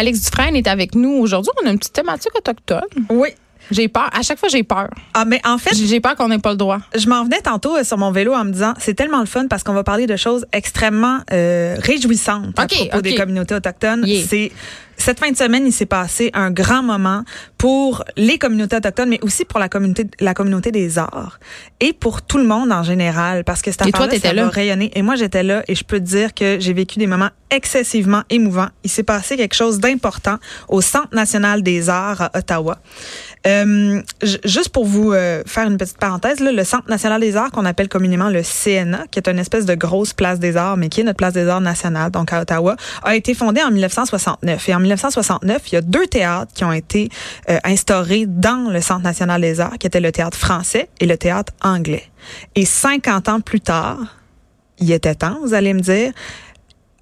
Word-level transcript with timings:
Alex 0.00 0.18
Dufresne 0.22 0.56
est 0.56 0.66
avec 0.66 0.94
nous 0.94 1.10
aujourd'hui. 1.10 1.50
On 1.62 1.66
a 1.66 1.70
une 1.70 1.78
petite 1.78 1.92
thématique 1.92 2.32
autochtone. 2.34 2.80
Oui. 3.10 3.28
J'ai 3.70 3.88
peur. 3.88 4.08
À 4.12 4.22
chaque 4.22 4.38
fois, 4.38 4.48
j'ai 4.48 4.62
peur. 4.62 4.88
Ah, 5.14 5.24
mais 5.24 5.40
en 5.44 5.58
fait, 5.58 5.74
J'ai 5.74 6.00
peur 6.00 6.16
qu'on 6.16 6.28
n'ait 6.28 6.38
pas 6.38 6.50
le 6.50 6.56
droit. 6.56 6.78
je 6.96 7.08
m'en 7.08 7.24
venais 7.24 7.40
tantôt 7.40 7.76
euh, 7.76 7.84
sur 7.84 7.98
mon 7.98 8.10
vélo 8.10 8.32
en 8.34 8.44
me 8.44 8.52
disant, 8.52 8.74
c'est 8.78 8.94
tellement 8.94 9.20
le 9.20 9.26
fun 9.26 9.46
parce 9.48 9.62
qu'on 9.62 9.72
va 9.72 9.84
parler 9.84 10.06
de 10.06 10.16
choses 10.16 10.46
extrêmement 10.52 11.18
euh, 11.32 11.76
réjouissantes 11.78 12.58
à 12.58 12.66
propos 12.66 13.00
des 13.00 13.14
communautés 13.14 13.54
autochtones. 13.54 14.04
Yeah. 14.06 14.24
C'est 14.26 14.52
cette 15.00 15.18
fin 15.18 15.30
de 15.30 15.36
semaine, 15.36 15.66
il 15.66 15.72
s'est 15.72 15.86
passé 15.86 16.30
un 16.34 16.50
grand 16.50 16.82
moment 16.82 17.24
pour 17.56 18.04
les 18.16 18.36
communautés 18.38 18.76
autochtones, 18.76 19.08
mais 19.08 19.18
aussi 19.22 19.46
pour 19.46 19.58
la 19.58 19.70
communauté, 19.70 20.06
la 20.20 20.34
communauté 20.34 20.72
des 20.72 20.98
arts 20.98 21.40
et 21.80 21.94
pour 21.94 22.20
tout 22.20 22.36
le 22.36 22.44
monde 22.44 22.70
en 22.70 22.82
général, 22.82 23.44
parce 23.44 23.62
que 23.62 23.70
cette 23.70 23.82
affaire-là, 23.82 24.18
ça 24.18 24.32
là? 24.34 24.44
va 24.44 24.50
rayonner. 24.50 24.90
Et 24.94 25.00
moi, 25.00 25.16
j'étais 25.16 25.42
là 25.42 25.62
et 25.68 25.74
je 25.74 25.84
peux 25.84 25.98
te 25.98 26.04
dire 26.04 26.34
que 26.34 26.58
j'ai 26.60 26.74
vécu 26.74 26.98
des 26.98 27.06
moments 27.06 27.30
excessivement 27.50 28.22
émouvants. 28.28 28.68
Il 28.84 28.90
s'est 28.90 29.02
passé 29.02 29.38
quelque 29.38 29.56
chose 29.56 29.80
d'important 29.80 30.36
au 30.68 30.82
Centre 30.82 31.14
national 31.14 31.62
des 31.62 31.88
arts 31.88 32.20
à 32.20 32.38
Ottawa. 32.38 32.78
Euh, 33.46 34.02
juste 34.44 34.68
pour 34.68 34.84
vous 34.84 35.12
euh, 35.12 35.42
faire 35.46 35.66
une 35.66 35.78
petite 35.78 35.96
parenthèse, 35.96 36.40
là, 36.40 36.52
le 36.52 36.64
Centre 36.64 36.88
national 36.90 37.20
des 37.20 37.36
arts 37.36 37.50
qu'on 37.50 37.64
appelle 37.64 37.88
communément 37.88 38.28
le 38.28 38.42
CNA, 38.42 39.06
qui 39.10 39.18
est 39.18 39.28
une 39.28 39.38
espèce 39.38 39.64
de 39.64 39.74
grosse 39.74 40.12
place 40.12 40.38
des 40.38 40.56
arts, 40.56 40.76
mais 40.76 40.88
qui 40.90 41.00
est 41.00 41.04
notre 41.04 41.16
place 41.16 41.32
des 41.32 41.48
arts 41.48 41.62
nationale, 41.62 42.10
donc 42.10 42.32
à 42.32 42.42
Ottawa, 42.42 42.76
a 43.02 43.16
été 43.16 43.32
fondé 43.34 43.62
en 43.62 43.70
1969. 43.70 44.68
Et 44.68 44.74
en 44.74 44.80
1969, 44.80 45.62
il 45.68 45.74
y 45.74 45.78
a 45.78 45.80
deux 45.80 46.06
théâtres 46.06 46.52
qui 46.54 46.64
ont 46.64 46.72
été 46.72 47.08
euh, 47.48 47.58
instaurés 47.64 48.26
dans 48.26 48.70
le 48.70 48.80
Centre 48.80 49.02
national 49.02 49.40
des 49.40 49.60
arts, 49.60 49.78
qui 49.78 49.86
étaient 49.86 50.00
le 50.00 50.12
théâtre 50.12 50.36
français 50.36 50.90
et 51.00 51.06
le 51.06 51.16
théâtre 51.16 51.52
anglais. 51.62 52.04
Et 52.54 52.66
50 52.66 53.28
ans 53.30 53.40
plus 53.40 53.60
tard, 53.60 54.16
il 54.78 54.92
était 54.92 55.14
temps, 55.14 55.38
vous 55.42 55.54
allez 55.54 55.72
me 55.72 55.80
dire, 55.80 56.12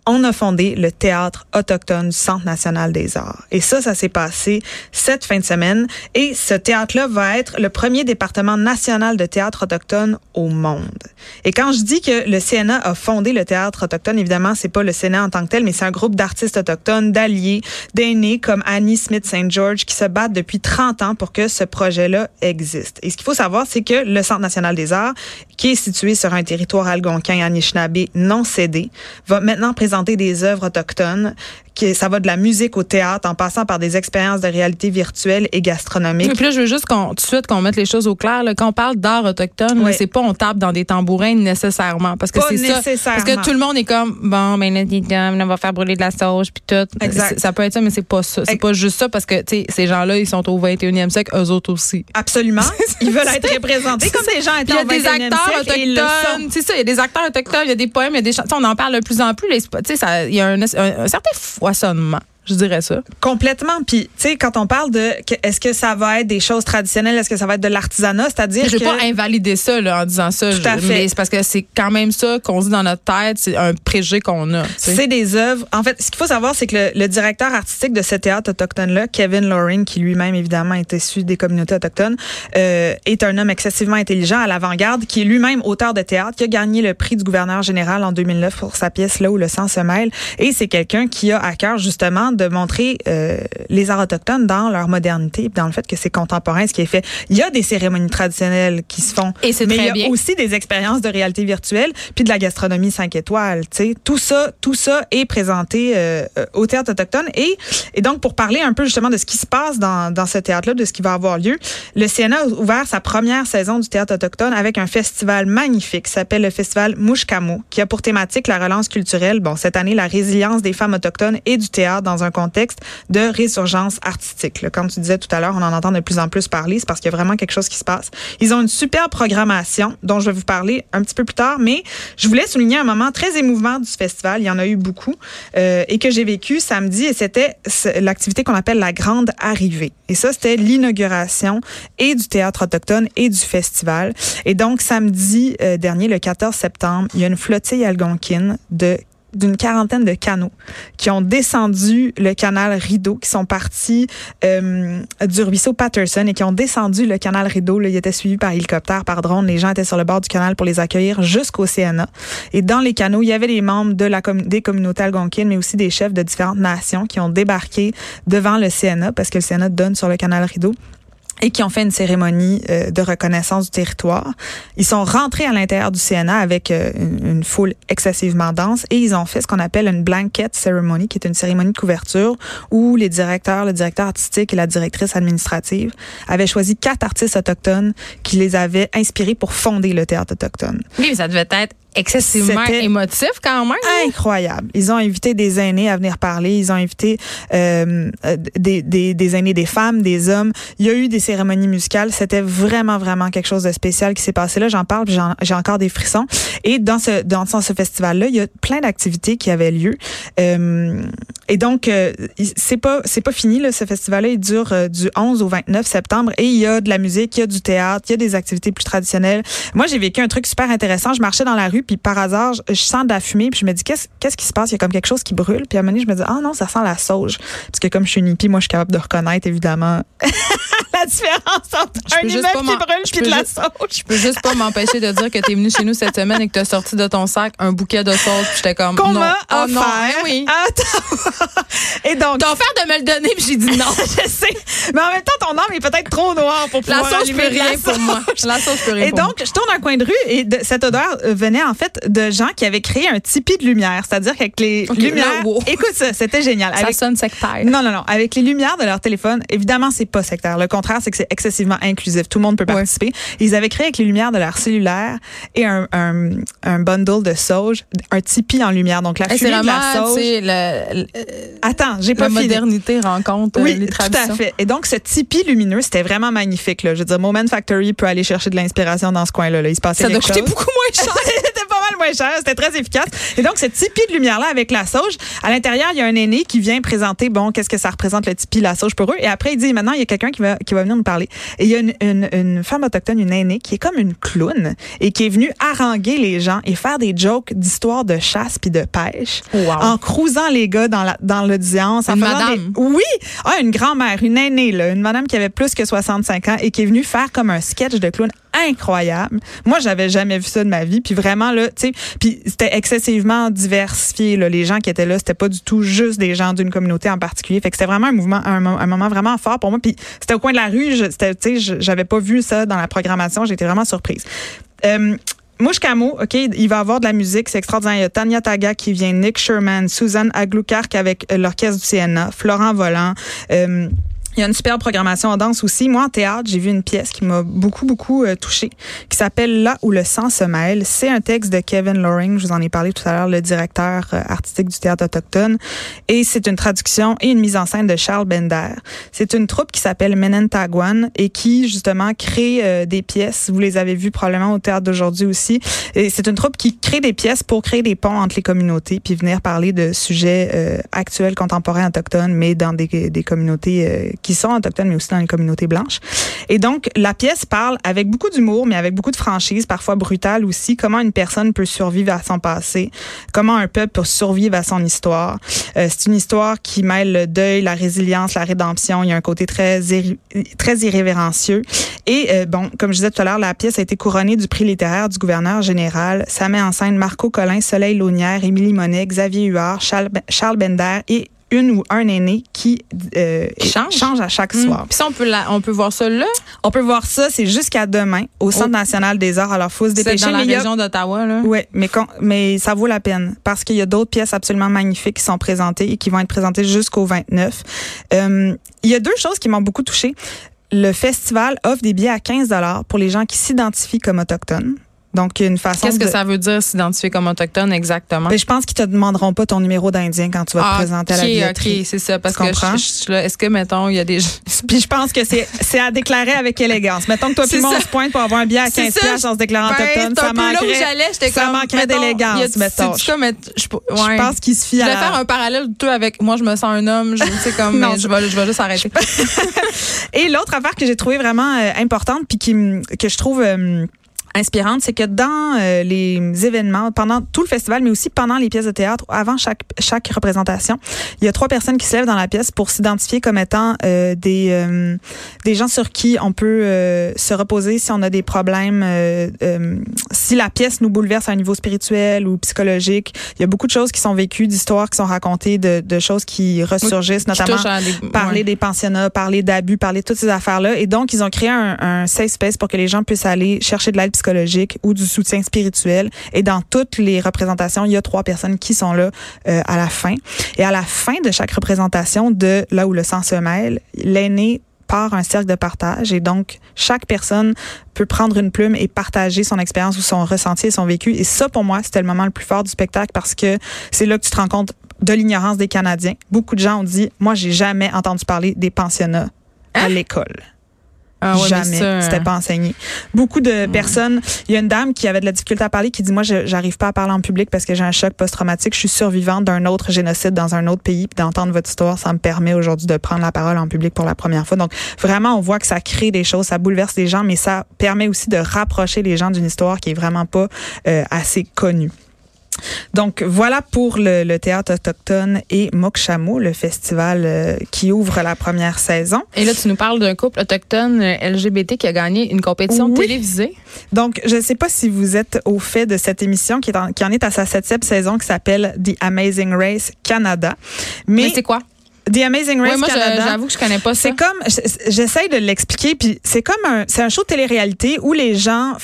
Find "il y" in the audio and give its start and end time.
54.75-54.81, 56.75-56.81, 57.65-57.73, 58.15-58.19, 60.29-60.41, 97.29-97.43, 99.77-99.89, 134.43-134.51, 147.15-147.25, 163.23-163.33, 200.79-200.91, 208.29-208.41, 216.45-216.67, 217.37-217.43, 218.09-218.15, 224.71-224.75, 285.93-286.01, 289.93-290.03, 291.65-291.75, 327.97-328.05, 334.39-334.45, 379.03-379.13, 408.83-408.95, 415.41-415.47, 423.89-423.99, 451.21-451.29, 463.39-463.45, 477.85-477.97, 504.49-504.57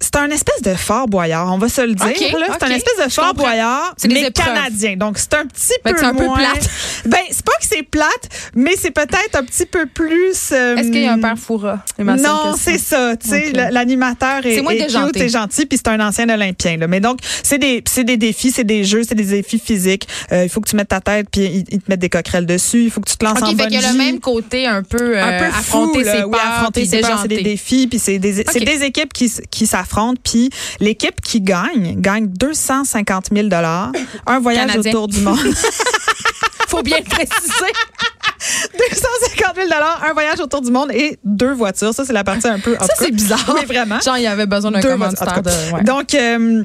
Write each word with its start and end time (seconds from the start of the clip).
c'est 0.00 0.16
un 0.16 0.28
espèce 0.30 0.62
de 0.62 0.74
Fort 0.74 1.08
Boyard, 1.08 1.52
on 1.52 1.58
va 1.58 1.68
se 1.68 1.80
le 1.82 1.94
dire. 1.94 2.06
Là. 2.38 2.46
C'est 2.58 2.64
un 2.66 2.70
espèce 2.70 3.04
de 3.06 3.10
Fort. 3.10 3.34
Boyard, 3.34 3.94
mais 4.08 4.30
canadien. 4.30 4.96
Donc 4.96 5.18
c'est 5.18 5.34
un 5.34 5.46
petit 5.46 5.66
Fait 5.84 5.92
peu 5.92 5.96
c'est 5.98 6.04
un 6.04 6.14
peu 6.14 6.24
moins- 6.24 6.38
plate. 6.38 6.68
Ben 7.06 7.18
c'est 7.30 7.44
pas 7.44 7.52
que 7.60 7.66
c'est 7.68 7.82
plate, 7.82 8.28
mais 8.54 8.74
c'est 8.80 8.90
peut-être 8.90 9.34
un 9.34 9.44
petit 9.44 9.66
peu 9.66 9.86
plus. 9.86 10.52
euh, 10.52 10.76
Est-ce 10.76 10.90
qu'il 10.90 11.02
y 11.02 11.06
a 11.06 11.12
un 11.12 11.20
père 11.20 11.34
seule 11.36 11.78
non, 11.98 12.54
c'est 12.58 12.78
ça. 12.78 13.16
Tu 13.16 13.28
sais, 13.28 13.52
l'animateur 13.70 14.38
est, 14.46 14.54
C'est 14.56 14.60
est 14.74 14.86
cute 14.86 15.16
et 15.16 15.28
gentil, 15.28 15.66
puis 15.66 15.78
c'est 15.78 15.88
un 15.88 16.00
ancien 16.00 16.28
olympien. 16.28 16.76
Là. 16.76 16.86
Mais 16.86 17.00
donc, 17.00 17.18
c'est 17.42 17.58
des, 17.58 17.82
c'est 17.86 18.04
des 18.04 18.16
défis, 18.16 18.50
c'est 18.50 18.64
des 18.64 18.84
jeux, 18.84 19.02
c'est 19.06 19.14
des 19.14 19.24
défis 19.24 19.58
physiques. 19.58 20.08
Euh, 20.32 20.44
il 20.44 20.48
faut 20.48 20.60
que 20.60 20.68
tu 20.68 20.76
mettes 20.76 20.88
ta 20.88 21.00
tête, 21.00 21.26
puis 21.30 21.42
ils, 21.42 21.64
ils 21.70 21.78
te 21.80 21.90
mettent 21.90 22.00
des 22.00 22.08
coquerelles 22.08 22.46
dessus. 22.46 22.63
Il 22.72 22.90
faut 22.90 23.00
que 23.00 23.10
tu 23.10 23.16
te 23.16 23.24
lances 23.24 23.42
en 23.42 23.46
OK, 23.50 23.56
fait 23.56 23.66
qu'il 23.66 23.80
y 23.80 23.84
a 23.84 23.92
le 23.92 23.98
même 23.98 24.20
côté 24.20 24.66
un 24.66 24.82
peu, 24.82 25.16
euh, 25.16 25.22
un 25.22 25.38
peu 25.38 25.44
affronter 25.46 25.98
fou, 26.00 26.04
là. 26.04 26.12
ses 26.12 26.24
Oui, 26.24 26.30
peurs, 26.30 26.40
affronter 26.46 26.86
ses 26.86 27.00
peurs, 27.00 27.18
c'est 27.22 27.28
des 27.28 27.42
défis, 27.42 27.86
puis 27.86 27.98
c'est 27.98 28.18
des, 28.18 28.40
équipes 28.84 29.12
qui, 29.12 29.66
s'affrontent, 29.66 30.20
puis 30.22 30.50
l'équipe 30.80 31.20
qui 31.20 31.40
gagne 31.40 32.00
gagne 32.00 32.26
250 32.28 33.28
000 33.32 33.48
dollars, 33.48 33.92
un 34.26 34.38
voyage 34.40 34.68
Canadien. 34.68 34.92
autour 34.92 35.08
du 35.08 35.20
monde, 35.20 35.38
Faut 36.68 36.82
bien 36.82 36.98
le 36.98 37.04
préciser. 37.04 37.72
250 38.76 39.56
000 39.56 39.68
dollars, 39.68 40.02
un 40.08 40.12
voyage 40.12 40.40
autour 40.40 40.60
du 40.60 40.70
monde 40.70 40.90
et 40.92 41.18
deux 41.24 41.52
voitures. 41.52 41.94
Ça 41.94 42.04
c'est 42.04 42.12
la 42.12 42.24
partie 42.24 42.48
un 42.48 42.58
peu. 42.58 42.76
en 42.78 42.84
Ça, 42.84 42.92
c'est 42.98 43.10
bizarre. 43.10 43.54
Mais 43.54 43.64
vraiment. 43.64 44.00
Genre, 44.00 44.16
il 44.16 44.22
y 44.22 44.26
avait 44.26 44.46
besoin 44.46 44.70
d'un 44.70 44.80
commanditaire 44.80 45.38
en 45.38 45.40
de. 45.40 45.74
ouais. 45.74 45.84
Donc, 45.84 46.14
euh, 46.14 46.62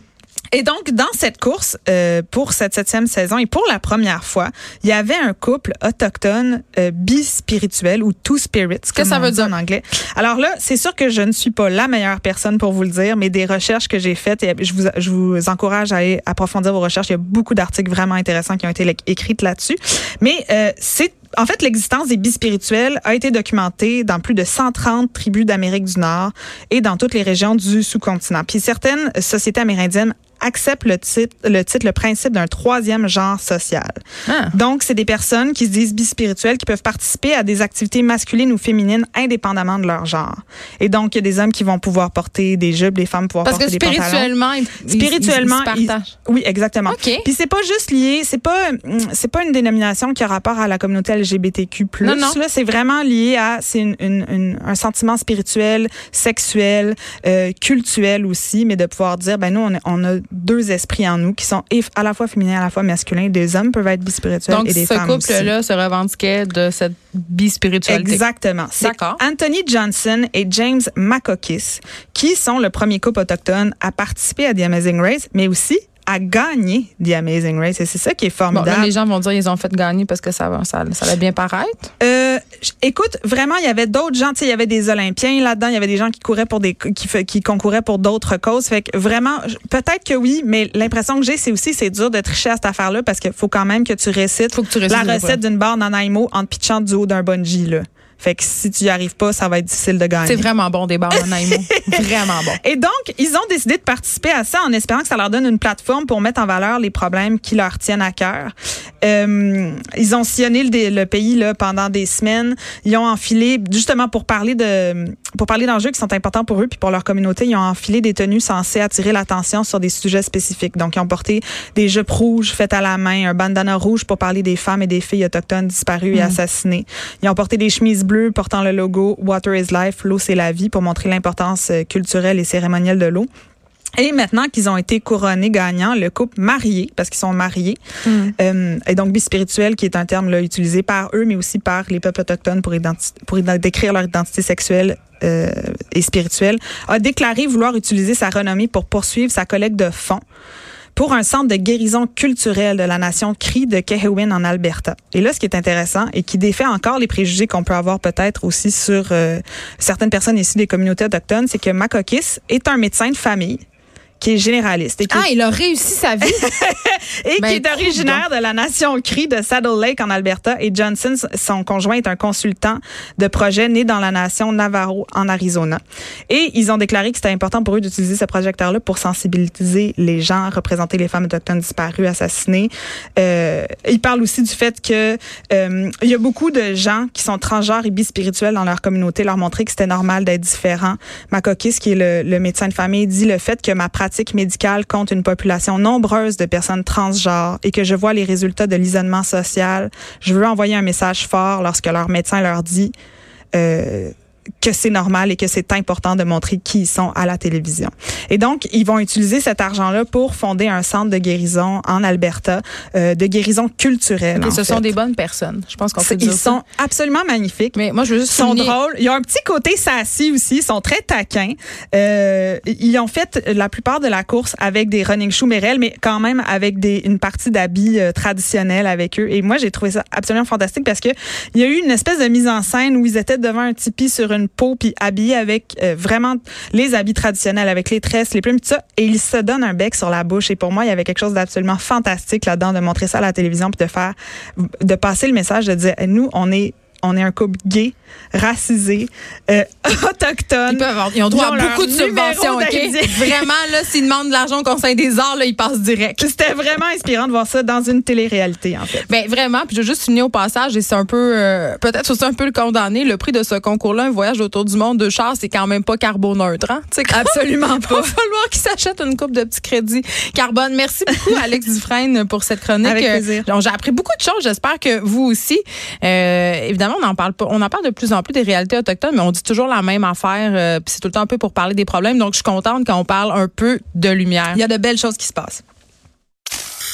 et 0.51 0.63
donc, 0.63 0.91
dans 0.91 1.11
cette 1.13 1.39
course, 1.39 1.77
euh, 1.87 2.21
pour 2.29 2.53
cette 2.53 2.73
septième 2.73 3.07
saison, 3.07 3.37
et 3.37 3.45
pour 3.45 3.63
la 3.69 3.79
première 3.79 4.23
fois, 4.23 4.49
il 4.83 4.89
y 4.89 4.93
avait 4.93 5.15
un 5.15 5.33
couple 5.33 5.73
autochtone 5.85 6.63
euh, 6.77 6.91
bispirituel 6.91 8.03
ou 8.03 8.13
two 8.13 8.37
spirits, 8.37 8.79
que 8.79 9.01
comme 9.01 9.05
ça 9.05 9.19
veut 9.19 9.31
dire? 9.31 9.45
en 9.45 9.51
anglais. 9.51 9.83
Alors 10.15 10.37
là, 10.37 10.53
c'est 10.59 10.77
sûr 10.77 10.95
que 10.95 11.09
je 11.09 11.21
ne 11.21 11.31
suis 11.31 11.51
pas 11.51 11.69
la 11.69 11.87
meilleure 11.87 12.21
personne 12.21 12.57
pour 12.57 12.71
vous 12.71 12.83
le 12.83 12.89
dire, 12.89 13.15
mais 13.15 13.29
des 13.29 13.45
recherches 13.45 13.87
que 13.87 13.99
j'ai 13.99 14.15
faites, 14.15 14.43
et 14.43 14.55
je 14.59 14.73
vous, 14.73 14.89
je 14.97 15.09
vous 15.09 15.49
encourage 15.49 15.91
à 15.91 15.97
aller 15.97 16.21
approfondir 16.25 16.73
vos 16.73 16.79
recherches. 16.79 17.09
Il 17.09 17.13
y 17.13 17.15
a 17.15 17.17
beaucoup 17.17 17.53
d'articles 17.53 17.91
vraiment 17.91 18.15
intéressants 18.15 18.57
qui 18.57 18.65
ont 18.65 18.69
été 18.69 18.95
écrits 19.05 19.35
là-dessus. 19.41 19.77
Mais 20.21 20.45
euh, 20.49 20.71
c'est 20.77 21.13
en 21.37 21.45
fait, 21.45 21.61
l'existence 21.61 22.07
des 22.07 22.17
bispirituels 22.17 22.99
a 23.03 23.13
été 23.13 23.29
documentée 23.29 24.03
dans 24.03 24.19
plus 24.19 24.33
de 24.33 24.43
130 24.43 25.13
tribus 25.13 25.45
d'Amérique 25.45 25.83
du 25.85 25.99
Nord 25.99 26.31
et 26.71 26.81
dans 26.81 26.97
toutes 26.97 27.13
les 27.13 27.21
régions 27.21 27.53
du 27.55 27.83
sous-continent. 27.83 28.43
Puis 28.43 28.59
certaines 28.59 29.11
sociétés 29.19 29.61
amérindiennes 29.61 30.15
acceptent 30.41 30.85
le 30.85 30.97
titre, 30.97 31.35
le 31.43 31.63
titre, 31.63 31.85
le 31.85 31.91
principe 31.91 32.33
d'un 32.33 32.47
troisième 32.47 33.07
genre 33.07 33.39
social. 33.39 33.89
Ah. 34.27 34.49
Donc, 34.53 34.83
c'est 34.83 34.93
des 34.93 35.05
personnes 35.05 35.53
qui 35.53 35.65
se 35.65 35.71
disent 35.71 35.93
bispirituelles 35.93 36.57
qui 36.57 36.65
peuvent 36.65 36.81
participer 36.81 37.33
à 37.33 37.43
des 37.43 37.61
activités 37.61 38.01
masculines 38.01 38.51
ou 38.51 38.57
féminines 38.57 39.05
indépendamment 39.15 39.79
de 39.79 39.87
leur 39.87 40.05
genre. 40.05 40.37
Et 40.79 40.89
donc, 40.89 41.15
il 41.15 41.17
y 41.17 41.19
a 41.19 41.21
des 41.21 41.39
hommes 41.39 41.51
qui 41.51 41.63
vont 41.63 41.79
pouvoir 41.79 42.11
porter 42.11 42.57
des 42.57 42.73
jupes, 42.73 42.95
des 42.95 43.05
femmes 43.05 43.27
pouvoir 43.27 43.45
Parce 43.45 43.57
que 43.57 43.63
porter 43.63 43.77
des 43.77 43.85
pantalons. 43.85 44.03
spirituellement, 44.07 44.53
ils, 44.53 44.67
ils- 44.85 44.89
Spirituellement, 44.91 45.61
ils, 45.75 45.81
se 45.83 45.87
partagent. 45.87 46.17
Oui, 46.27 46.41
exactement. 46.45 46.91
OK. 46.91 47.09
Puis 47.23 47.33
c'est 47.33 47.47
pas 47.47 47.61
juste 47.67 47.91
lié, 47.91 48.21
c'est 48.23 48.37
pas 48.41 48.69
hum, 48.83 48.97
c'est 49.13 49.27
pas 49.29 49.43
une 49.43 49.51
dénomination 49.51 50.13
qui 50.13 50.23
a 50.23 50.27
rapport 50.27 50.57
à 50.59 50.67
la 50.67 50.77
communauté 50.77 51.15
LGBTQ+. 51.15 51.85
Non, 52.01 52.15
non. 52.15 52.31
Là, 52.35 52.45
c'est 52.47 52.63
vraiment 52.63 53.01
lié 53.03 53.37
à 53.37 53.59
c'est 53.61 53.79
une, 53.79 53.95
une- 53.99 54.25
une- 54.29 54.59
un 54.65 54.75
sentiment 54.75 55.17
spirituel, 55.17 55.87
sexuel, 56.11 56.95
euh, 57.25 57.51
cultuel 57.59 58.25
aussi, 58.25 58.65
mais 58.65 58.75
de 58.75 58.85
pouvoir 58.85 59.17
dire 59.17 59.37
ben 59.37 59.53
nous 59.53 59.61
on 59.61 59.79
on 59.85 60.03
a 60.03 60.17
deux 60.31 60.69
esprits 60.71 61.07
en 61.09 61.17
nous 61.17 61.33
qui 61.33 61.45
sont 61.45 61.63
à 61.95 62.03
la 62.03 62.13
fois 62.13 62.27
féminins, 62.27 62.59
à 62.59 62.63
la 62.63 62.69
fois 62.69 62.83
masculins. 62.83 63.29
Des 63.29 63.55
hommes 63.55 63.71
peuvent 63.71 63.87
être 63.87 64.03
bispirituels 64.03 64.55
Donc, 64.57 64.69
et 64.69 64.73
des 64.73 64.85
ce 64.85 64.93
femmes 64.93 65.09
aussi. 65.09 65.27
couple-là 65.27 65.63
se 65.63 65.73
revendiquait 65.73 66.45
de 66.45 66.69
cette 66.71 66.93
bispiritualité. 67.13 68.11
Exactement. 68.11 68.67
C'est 68.71 68.85
D'accord. 68.85 69.17
Anthony 69.21 69.63
Johnson 69.65 70.27
et 70.33 70.45
James 70.49 70.81
Makokis, 70.95 71.79
qui 72.13 72.35
sont 72.35 72.59
le 72.59 72.69
premier 72.69 72.99
couple 72.99 73.21
autochtone 73.21 73.73
à 73.79 73.91
participer 73.91 74.45
à 74.45 74.53
The 74.53 74.61
Amazing 74.61 74.99
Race, 75.01 75.29
mais 75.33 75.47
aussi 75.47 75.79
à 76.05 76.17
gagner 76.19 76.87
The 77.03 77.11
Amazing 77.13 77.59
Race. 77.59 77.79
Et 77.81 77.85
c'est 77.85 77.99
ça 77.99 78.13
qui 78.15 78.25
est 78.25 78.29
Bon, 78.29 78.35
formidable. 78.45 78.69
là, 78.69 78.85
les 78.85 78.91
gens 78.91 79.05
vont 79.05 79.19
dire 79.19 79.31
ils 79.31 79.47
ont 79.47 79.57
fait 79.57 79.71
gagner 79.73 80.05
parce 80.05 80.21
que 80.21 80.31
ça 80.31 80.49
va, 80.49 80.63
ça, 80.63 80.83
ça 80.91 81.05
va 81.05 81.15
bien 81.15 81.31
paraître. 81.33 81.93
Euh, 82.01 82.39
écoute, 82.81 83.17
vraiment, 83.23 83.55
il 83.55 83.65
y 83.65 83.67
avait 83.67 83.87
d'autres 83.87 84.17
gens. 84.17 84.29
Tu 84.29 84.39
sais, 84.39 84.45
il 84.45 84.49
y 84.49 84.53
avait 84.53 84.67
des 84.67 84.89
Olympiens 84.89 85.41
là-dedans. 85.41 85.67
Il 85.67 85.73
y 85.73 85.77
avait 85.77 85.87
des 85.87 85.97
gens 85.97 86.09
qui 86.09 86.19
couraient 86.19 86.45
pour 86.45 86.59
des, 86.59 86.75
qui, 86.75 87.41
concouraient 87.41 87.81
pour 87.81 87.99
d'autres 87.99 88.37
causes. 88.37 88.67
Fait 88.67 88.81
que 88.81 88.97
vraiment, 88.97 89.39
peut-être 89.69 90.03
que 90.05 90.15
oui, 90.15 90.41
mais 90.45 90.69
l'impression 90.73 91.19
que 91.19 91.25
j'ai, 91.25 91.37
c'est 91.37 91.51
aussi, 91.51 91.73
c'est 91.73 91.89
dur 91.89 92.11
de 92.11 92.19
tricher 92.21 92.49
à 92.49 92.55
cette 92.55 92.65
affaire-là 92.65 93.03
parce 93.03 93.19
qu'il 93.19 93.33
faut 93.33 93.47
quand 93.47 93.65
même 93.65 93.83
que 93.83 93.93
tu 93.93 94.09
récites 94.09 94.53
Faut 94.53 94.63
que 94.63 94.69
tu 94.69 94.79
récites 94.79 95.05
la 95.05 95.13
recette 95.13 95.39
d'une 95.39 95.57
barre 95.57 95.77
Nanaimo 95.77 96.29
en 96.31 96.43
te 96.43 96.47
pitchant 96.47 96.81
du 96.81 96.93
haut 96.93 97.05
d'un 97.05 97.23
bungee, 97.23 97.67
là. 97.67 97.81
Fait 98.19 98.35
que 98.35 98.43
si 98.43 98.69
tu 98.69 98.83
y 98.83 98.89
arrives 98.89 99.15
pas, 99.15 99.31
ça 99.31 99.47
va 99.47 99.59
être 99.59 99.65
difficile 99.65 99.97
de 99.97 100.05
gagner. 100.05 100.27
C'est 100.27 100.35
vraiment 100.35 100.69
bon 100.69 100.87
des 100.87 100.97
bars 100.97 101.09
vraiment 102.01 102.43
bon. 102.43 102.51
Et 102.65 102.75
donc, 102.75 102.91
ils 103.17 103.35
ont 103.35 103.47
décidé 103.49 103.77
de 103.77 103.81
participer 103.81 104.31
à 104.31 104.43
ça 104.43 104.59
en 104.67 104.73
espérant 104.73 104.99
que 104.99 105.07
ça 105.07 105.15
leur 105.15 105.29
donne 105.29 105.45
une 105.45 105.57
plateforme 105.57 106.05
pour 106.05 106.19
mettre 106.19 106.41
en 106.41 106.45
valeur 106.45 106.79
les 106.79 106.89
problèmes 106.89 107.39
qui 107.39 107.55
leur 107.55 107.79
tiennent 107.79 108.01
à 108.01 108.11
cœur. 108.11 108.51
Euh, 109.05 109.71
ils 109.97 110.15
ont 110.15 110.25
sillonné 110.25 110.63
le, 110.63 111.05
pays 111.05 111.35
là, 111.35 111.53
pendant 111.53 111.89
des 111.89 112.05
semaines. 112.05 112.55
Ils 112.83 112.97
ont 112.97 113.07
enfilé, 113.07 113.57
justement 113.71 114.09
pour 114.09 114.25
parler 114.25 114.55
de 114.55 115.15
pour 115.37 115.45
parler 115.45 115.67
d'enjeux 115.67 115.91
qui 115.91 115.99
sont 115.99 116.11
importants 116.11 116.43
pour 116.43 116.59
eux 116.59 116.67
puis 116.67 116.79
pour 116.79 116.89
leur 116.89 117.03
communauté, 117.03 117.45
ils 117.45 117.55
ont 117.55 117.59
enfilé 117.59 118.01
des 118.01 118.15
tenues 118.15 118.39
censées 118.39 118.81
attirer 118.81 119.11
l'attention 119.11 119.63
sur 119.63 119.79
des 119.79 119.89
sujets 119.89 120.23
spécifiques. 120.23 120.75
Donc, 120.75 120.95
ils 120.95 120.99
ont 120.99 121.07
porté 121.07 121.41
des 121.75 121.87
jupes 121.87 122.09
rouges 122.09 122.51
faites 122.51 122.73
à 122.73 122.81
la 122.81 122.97
main, 122.97 123.29
un 123.29 123.33
bandana 123.33 123.75
rouge 123.75 124.05
pour 124.05 124.17
parler 124.17 124.41
des 124.41 124.55
femmes 124.55 124.81
et 124.81 124.87
des 124.87 125.01
filles 125.01 125.25
autochtones 125.25 125.67
disparues 125.67 126.15
et 126.15 126.21
assassinées. 126.21 126.85
Ils 127.21 127.29
ont 127.29 127.35
porté 127.35 127.57
des 127.57 127.69
chemises 127.69 128.03
bleues 128.09 128.31
portant 128.31 128.63
le 128.63 128.71
logo 128.71 129.15
Water 129.19 129.55
is 129.55 129.67
Life, 129.71 130.03
l'eau 130.03 130.19
c'est 130.19 130.35
la 130.35 130.51
vie, 130.51 130.69
pour 130.69 130.81
montrer 130.81 131.07
l'importance 131.07 131.69
euh, 131.69 131.83
culturelle 131.83 132.39
et 132.39 132.43
cérémonielle 132.43 132.99
de 132.99 133.05
l'eau. 133.05 133.27
Et 133.97 134.11
maintenant 134.11 134.45
qu'ils 134.51 134.69
ont 134.69 134.77
été 134.77 134.99
couronnés 134.99 135.49
gagnants, 135.49 135.95
le 135.95 136.09
couple 136.09 136.39
marié, 136.39 136.91
parce 136.95 137.09
qu'ils 137.09 137.19
sont 137.19 137.33
mariés, 137.33 137.75
euh, 138.07 138.77
et 138.87 138.95
donc 138.95 139.11
bispirituel, 139.11 139.75
qui 139.75 139.85
est 139.85 139.95
un 139.95 140.05
terme 140.05 140.29
là, 140.29 140.41
utilisé 140.41 140.83
par 140.83 141.09
eux, 141.13 141.25
mais 141.25 141.35
aussi 141.35 141.59
par 141.59 141.85
les 141.89 141.99
peuples 141.99 142.21
autochtones 142.21 142.61
pour, 142.61 142.73
décrire 143.57 143.93
leur 143.93 144.03
identité 144.03 144.41
sexuelle 144.41 144.97
euh, 145.23 145.49
et 145.91 146.01
spirituelle, 146.01 146.59
a 146.87 146.99
déclaré 146.99 147.47
vouloir 147.47 147.75
utiliser 147.75 148.13
sa 148.13 148.29
renommée 148.29 148.67
pour 148.67 148.85
poursuivre 148.85 149.31
sa 149.31 149.45
collecte 149.45 149.75
de 149.75 149.89
fonds 149.89 150.21
pour 150.99 151.13
un 151.13 151.23
centre 151.23 151.47
de 151.47 151.55
guérison 151.55 152.07
culturelle 152.07 152.75
de 152.75 152.83
la 152.83 152.97
nation 152.97 153.33
Cree 153.33 153.65
de 153.65 153.79
Kehewin 153.79 154.31
en 154.31 154.43
Alberta. 154.43 154.97
Et 155.13 155.21
là, 155.21 155.31
ce 155.31 155.39
qui 155.39 155.45
est 155.45 155.55
intéressant 155.55 156.07
et 156.11 156.23
qui 156.23 156.37
défait 156.37 156.65
encore 156.65 156.99
les 156.99 157.07
préjugés 157.07 157.47
qu'on 157.47 157.63
peut 157.63 157.73
avoir 157.73 158.01
peut-être 158.01 158.43
aussi 158.43 158.69
sur 158.69 159.05
euh, 159.11 159.39
certaines 159.77 160.09
personnes 160.09 160.37
issues 160.37 160.57
des 160.57 160.67
communautés 160.67 161.05
autochtones, 161.05 161.47
c'est 161.47 161.57
que 161.57 161.69
Makokis 161.69 162.39
est 162.49 162.67
un 162.67 162.75
médecin 162.75 163.11
de 163.11 163.15
famille 163.15 163.59
qui 164.19 164.31
est 164.31 164.37
généraliste. 164.37 165.01
Et 165.01 165.05
qui 165.05 165.17
Ah, 165.17 165.25
il 165.31 165.41
a 165.41 165.49
réussi 165.49 165.93
sa 165.93 166.15
vie. 166.15 166.27
et 167.25 167.39
Ben, 167.41 167.49
qui 167.49 167.55
est 167.55 167.71
originaire 167.71 168.29
de 168.29 168.41
la 168.41 168.53
nation 168.53 168.99
Cree 169.01 169.27
de 169.27 169.41
Saddle 169.41 169.79
Lake 169.79 170.01
en 170.01 170.09
Alberta. 170.09 170.57
Et 170.59 170.71
Johnson, 170.73 171.15
son 171.35 171.63
conjoint, 171.63 171.95
est 171.95 172.07
un 172.07 172.15
consultant 172.15 172.79
de 173.17 173.27
projet 173.27 173.69
né 173.69 173.85
dans 173.85 173.99
la 173.99 174.11
nation 174.11 174.51
Navarro 174.51 175.07
en 175.13 175.29
Arizona. 175.29 175.79
Et 176.29 176.51
ils 176.53 176.71
ont 176.71 176.77
déclaré 176.77 177.11
que 177.11 177.17
c'était 177.17 177.29
important 177.29 177.63
pour 177.63 177.77
eux 177.77 177.81
d'utiliser 177.81 178.15
ce 178.15 178.25
projecteur-là 178.25 178.79
pour 178.79 178.97
sensibiliser 178.97 179.93
les 179.97 180.21
gens, 180.21 180.49
représenter 180.49 180.97
les 180.97 181.07
femmes 181.07 181.25
autochtones 181.25 181.59
disparues, 181.59 182.07
assassinées. 182.07 182.69
Euh, 183.17 183.65
ils 183.87 184.01
parlent 184.01 184.21
aussi 184.21 184.43
du 184.43 184.51
fait 184.51 184.81
que 184.81 185.17
euh, 185.53 185.91
il 186.01 186.09
y 186.09 186.13
a 186.13 186.17
beaucoup 186.17 186.51
de 186.51 186.73
gens 186.73 187.07
qui 187.13 187.23
sont 187.23 187.37
transgenres 187.37 187.85
et 187.85 187.91
bispirituels 187.91 188.53
dans 188.53 188.65
leur 188.65 188.81
communauté, 188.81 189.23
leur 189.23 189.37
montrer 189.37 189.63
que 189.63 189.71
c'était 189.71 189.87
normal 189.87 190.25
d'être 190.25 190.41
différent. 190.41 190.95
Makokis, 191.31 191.79
qui 191.79 191.91
est 191.91 192.23
le, 192.23 192.29
le 192.29 192.39
médecin 192.39 192.67
de 192.67 192.73
famille, 192.73 193.07
dit 193.07 193.25
le 193.25 193.37
fait 193.37 193.61
que 193.61 193.71
ma 193.71 193.87
pratique 193.87 194.08
médicale 194.33 194.85
compte 194.85 195.11
une 195.11 195.23
population 195.23 195.77
nombreuse 195.77 196.37
de 196.37 196.45
personnes 196.45 196.83
transgenres 196.83 197.59
et 197.63 197.71
que 197.71 197.83
je 197.83 197.95
vois 197.95 198.13
les 198.13 198.23
résultats 198.23 198.67
de 198.67 198.75
l'isolement 198.75 199.23
social. 199.23 199.89
Je 200.19 200.33
veux 200.33 200.45
envoyer 200.45 200.75
un 200.75 200.81
message 200.81 201.27
fort 201.27 201.63
lorsque 201.63 201.87
leur 201.87 202.09
médecin 202.09 202.41
leur 202.41 202.63
dit 202.63 202.91
euh, 203.55 204.11
que 204.61 204.71
c'est 204.73 204.89
normal 204.89 205.31
et 205.31 205.35
que 205.35 205.47
c'est 205.47 205.71
important 205.73 206.15
de 206.15 206.23
montrer 206.23 206.57
qui 206.57 206.81
ils 206.81 206.85
sont 206.87 207.11
à 207.15 207.25
la 207.25 207.37
télévision. 207.37 207.89
Et 208.29 208.37
donc, 208.37 208.67
ils 208.71 208.85
vont 208.85 208.99
utiliser 208.99 209.39
cet 209.41 209.61
argent-là 209.61 210.05
pour 210.05 210.35
fonder 210.35 210.67
un 210.67 210.83
centre 210.83 211.09
de 211.09 211.17
guérison 211.17 211.81
en 211.87 212.03
Alberta, 212.03 212.61
euh, 212.95 213.15
de 213.15 213.25
guérison 213.25 213.69
culturelle. 213.69 214.41
Et 214.47 214.51
ce 214.51 214.63
sont 214.63 214.79
des 214.79 214.93
bonnes 214.93 215.15
personnes. 215.15 215.61
Je 215.69 215.75
pense 215.75 215.93
qu'on 215.93 216.03
peut 216.03 216.15
dire 216.15 216.31
Ils 216.31 216.37
ça. 216.37 216.51
sont 216.51 216.63
absolument 216.77 217.23
magnifiques. 217.27 217.75
Mais 217.77 217.91
moi, 217.91 218.03
je 218.03 218.13
veux 218.15 218.19
juste 218.21 218.31
Ils 218.33 218.35
sont 218.35 218.49
souligner- 218.51 218.65
drôles. 218.69 218.93
Ils 218.99 219.09
ont 219.09 219.13
un 219.13 219.21
petit 219.21 219.43
côté 219.45 219.75
sassy 219.77 220.31
aussi. 220.31 220.57
Ils 220.57 220.63
sont 220.63 220.81
très 220.81 221.01
taquins. 221.01 221.53
Euh, 221.95 222.59
ils 222.65 222.97
ont 222.99 223.07
fait 223.07 223.41
la 223.53 223.69
plupart 223.69 223.99
de 223.99 224.07
la 224.07 224.23
course 224.23 224.55
avec 224.59 224.89
des 224.89 225.03
running 225.03 225.31
shoes 225.31 225.47
Merrell, 225.47 225.79
mais 225.79 225.93
quand 226.01 226.19
même 226.19 226.41
avec 226.47 226.79
des, 226.79 227.01
une 227.05 227.19
partie 227.19 227.51
d'habits 227.51 227.99
euh, 227.99 228.11
traditionnels 228.11 228.87
avec 228.87 229.19
eux. 229.19 229.27
Et 229.29 229.41
moi, 229.41 229.57
j'ai 229.57 229.71
trouvé 229.71 229.91
ça 229.91 230.03
absolument 230.11 230.45
fantastique 230.45 230.83
parce 230.85 230.99
que 230.99 231.09
il 231.55 231.61
y 231.61 231.63
a 231.63 231.67
eu 231.67 231.79
une 231.83 231.91
espèce 231.91 232.19
de 232.19 232.27
mise 232.27 232.47
en 232.47 232.61
scène 232.61 232.95
où 232.97 233.05
ils 233.05 233.17
étaient 233.17 233.37
devant 233.37 233.61
un 233.61 233.73
tipi 233.73 234.09
sur 234.09 234.31
une 234.31 234.38
peau 234.47 234.75
puis 234.75 234.93
habillés 234.99 235.35
avec 235.35 235.75
euh, 235.81 235.95
vraiment 235.97 236.35
les 236.73 236.95
habits 236.95 237.13
traditionnels, 237.13 237.67
avec 237.67 237.89
les 237.89 238.01
tresses, 238.01 238.33
les 238.33 238.41
plumes, 238.41 238.59
tout 238.59 238.69
ça. 238.69 238.83
Et 238.97 239.05
ils 239.05 239.19
se 239.19 239.37
donnent 239.37 239.63
un 239.63 239.73
bec 239.73 239.95
sur 239.95 240.09
la 240.09 240.23
bouche. 240.23 240.51
Et 240.51 240.55
pour 240.55 240.71
moi, 240.71 240.85
il 240.85 240.87
y 240.87 240.91
avait 240.91 241.03
quelque 241.03 241.19
chose 241.19 241.33
d'absolument 241.33 241.77
fantastique 241.77 242.45
là-dedans 242.45 242.73
de 242.73 242.79
montrer 242.79 243.07
ça 243.07 243.19
à 243.19 243.21
la 243.21 243.33
télévision 243.33 243.69
puis 243.71 243.85
de 243.85 243.91
faire, 243.91 244.13
de 244.57 244.95
passer 244.95 245.27
le 245.27 245.33
message 245.33 245.65
de 245.65 245.75
dire, 245.75 245.95
nous, 246.07 246.29
on 246.33 246.51
est 246.51 246.73
on 247.01 247.15
est 247.15 247.21
un 247.21 247.31
couple 247.31 247.59
gay, 247.65 247.93
racisé, 248.33 249.07
euh, 249.49 249.63
autochtone. 250.09 250.69
Ils, 250.73 250.77
peuvent 250.77 250.87
avoir- 250.87 251.11
ils 251.15 251.23
ont 251.23 251.29
droit 251.29 251.51
Ils 251.53 251.61
ont 251.61 251.65
à 251.65 251.69
beaucoup 251.69 251.85
de 251.85 251.91
subventions, 251.91 252.55
OK? 252.55 252.69
Vraiment, 253.17 253.53
là, 253.71 253.83
s'ils 253.83 254.03
demandent 254.03 254.27
de 254.27 254.31
l'argent 254.31 254.59
au 254.59 254.63
Conseil 254.63 254.95
des 254.95 255.19
arts, 255.19 255.35
là, 255.37 255.45
ils 255.45 255.55
passent 255.55 255.79
direct. 255.79 256.19
C'était 256.25 256.53
vraiment 256.53 256.85
inspirant 256.95 257.25
de 257.25 257.31
voir 257.31 257.47
ça 257.47 257.63
dans 257.63 257.81
une 257.81 258.03
télé-réalité, 258.03 258.77
en 258.77 258.85
fait. 258.85 259.05
Ben 259.09 259.27
vraiment, 259.27 259.61
puis 259.65 259.75
je 259.75 259.81
veux 259.81 259.87
juste 259.87 260.03
souligner 260.03 260.21
au 260.21 260.29
passage, 260.29 260.75
et 260.77 260.81
c'est 260.81 260.95
un 260.95 261.05
peu, 261.05 261.33
euh, 261.35 261.77
peut-être 261.79 262.11
aussi 262.11 262.23
un 262.23 262.33
peu 262.33 262.45
le 262.45 262.51
condamné, 262.51 263.03
le 263.03 263.17
prix 263.17 263.31
de 263.31 263.43
ce 263.43 263.55
concours-là, 263.55 264.03
un 264.05 264.09
voyage 264.11 264.39
autour 264.41 264.65
du 264.65 264.75
monde 264.77 264.97
de 264.97 265.09
char, 265.09 265.33
c'est 265.39 265.49
quand 265.49 265.67
même 265.67 265.83
pas 265.83 265.97
carboneutre, 265.97 266.69
hein? 266.71 266.81
Absolument 267.13 267.67
Il 267.89 267.95
va 267.95 268.03
falloir 268.03 268.49
qu'ils 268.51 268.61
s'achètent 268.61 269.01
une 269.01 269.17
coupe 269.17 269.31
de 269.31 269.43
petits 269.43 269.61
crédits 269.61 270.01
carbone. 270.33 270.75
Merci 270.75 271.03
beaucoup, 271.07 271.37
Alex 271.43 271.65
Dufresne, 271.65 272.27
pour 272.27 272.43
cette 272.43 272.59
chronique. 272.61 272.87
Avec 272.87 273.05
plaisir. 273.05 273.43
Euh, 273.47 273.61
J'ai 273.61 273.69
appris 273.69 273.91
beaucoup 273.91 274.11
de 274.17 274.23
choses. 274.23 274.43
J'espère 274.43 274.79
que 274.79 274.99
vous 274.99 275.23
aussi. 275.25 275.59
Euh, 276.03 276.53
évidemment, 276.67 276.95
on 277.01 277.05
en 277.05 277.15
parle 277.15 277.33
pas. 277.33 277.45
On 277.49 277.61
en 277.61 277.69
parle 277.69 277.85
de 277.85 277.89
plus 277.99 278.13
en 278.13 278.23
plus 278.23 278.33
des 278.33 278.41
réalités 278.41 278.77
autochtones, 278.77 279.15
mais 279.15 279.21
on 279.21 279.31
dit 279.31 279.43
toujours 279.43 279.67
la 279.67 279.81
même 279.81 280.03
affaire. 280.03 280.51
euh, 280.55 280.79
puis 280.79 280.93
c'est 280.93 280.99
tout 280.99 281.09
le 281.09 281.11
temps 281.11 281.21
un 281.21 281.27
peu 281.27 281.37
pour 281.37 281.51
parler 281.53 281.75
des 281.75 281.85
problèmes. 281.85 282.17
Donc, 282.17 282.33
je 282.33 282.37
suis 282.37 282.43
contente 282.43 282.87
qu'on 282.87 283.05
parle 283.05 283.31
un 283.39 283.47
peu 283.47 283.79
de 283.93 284.09
lumière. 284.09 284.53
Il 284.55 284.59
y 284.59 284.63
a 284.63 284.67
de 284.67 284.77
belles 284.77 284.97
choses 284.97 285.17
qui 285.17 285.27
se 285.27 285.33
passent. 285.33 285.63